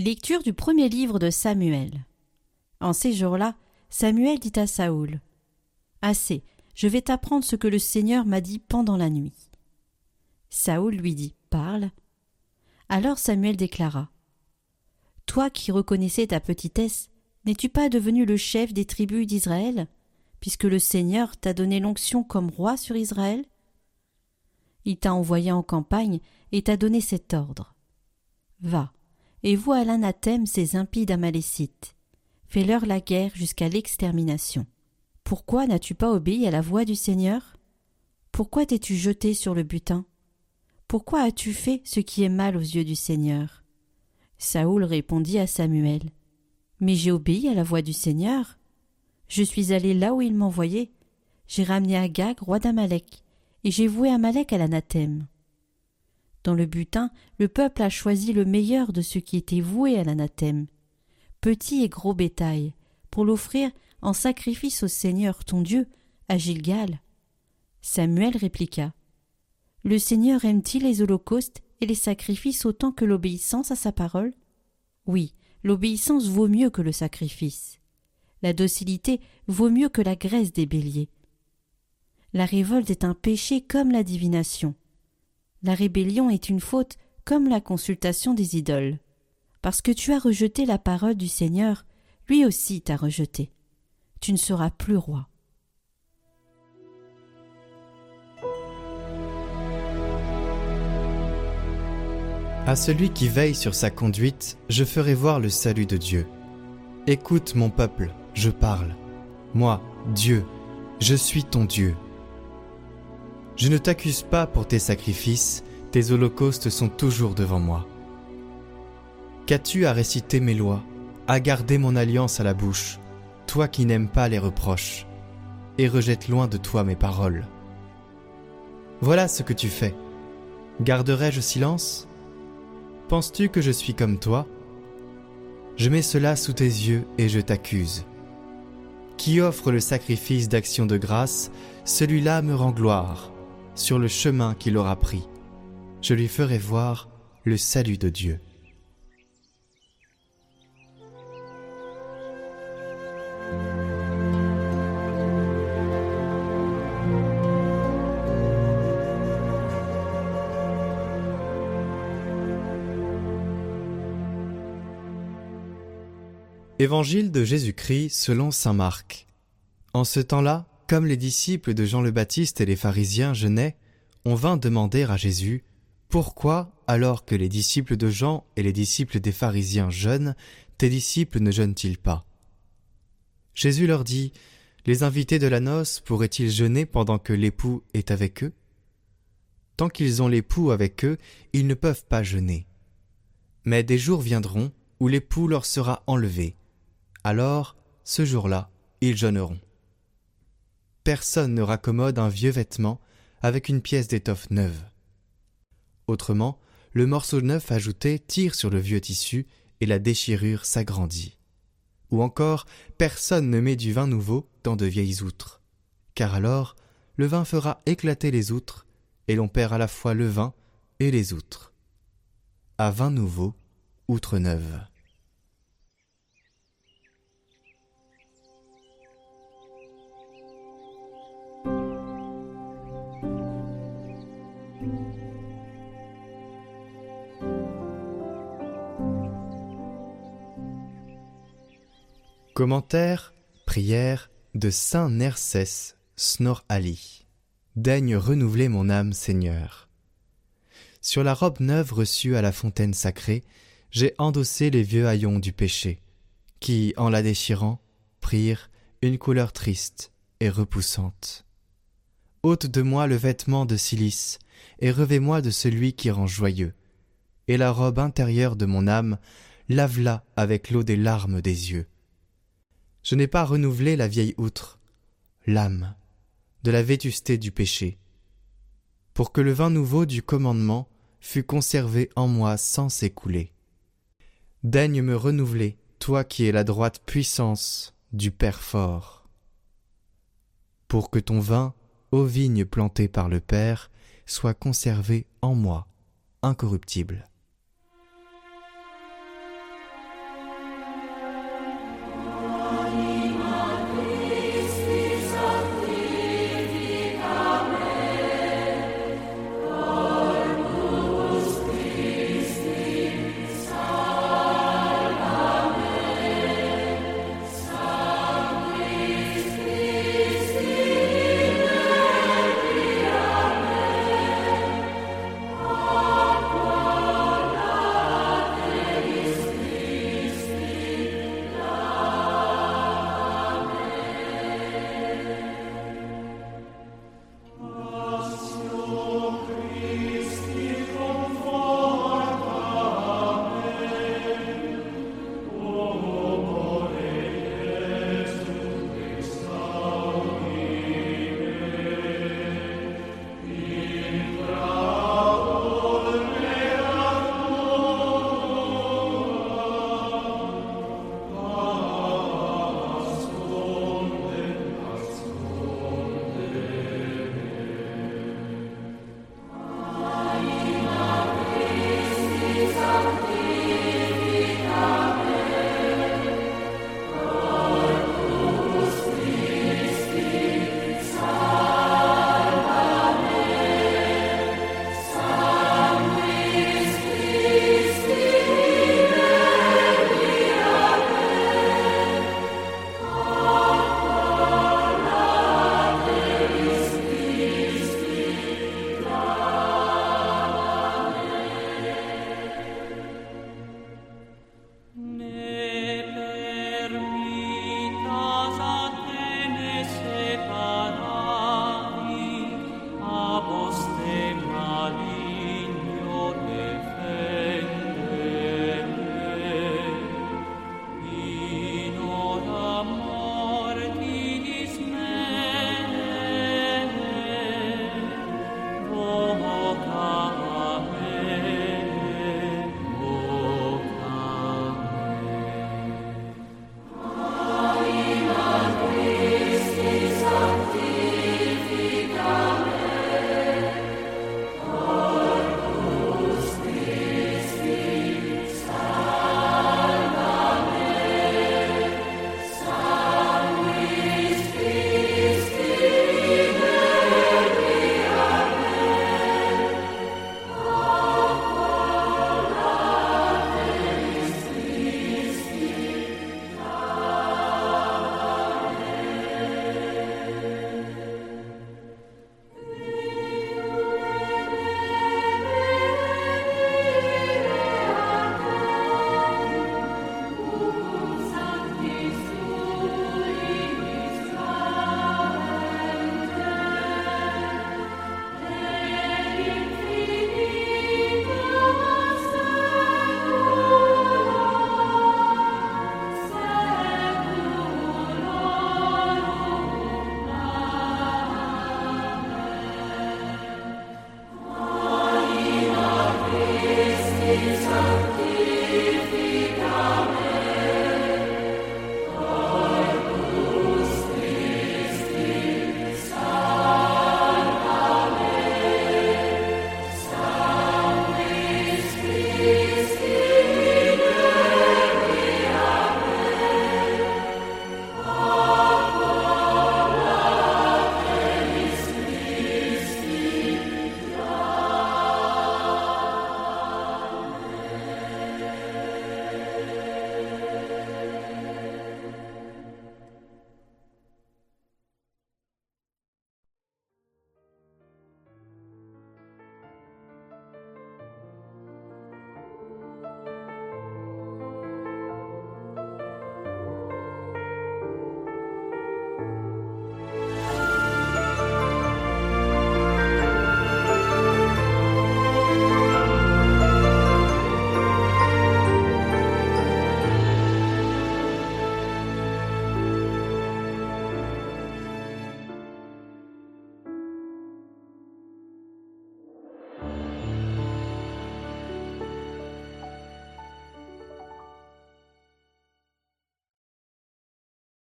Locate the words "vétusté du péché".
276.82-277.96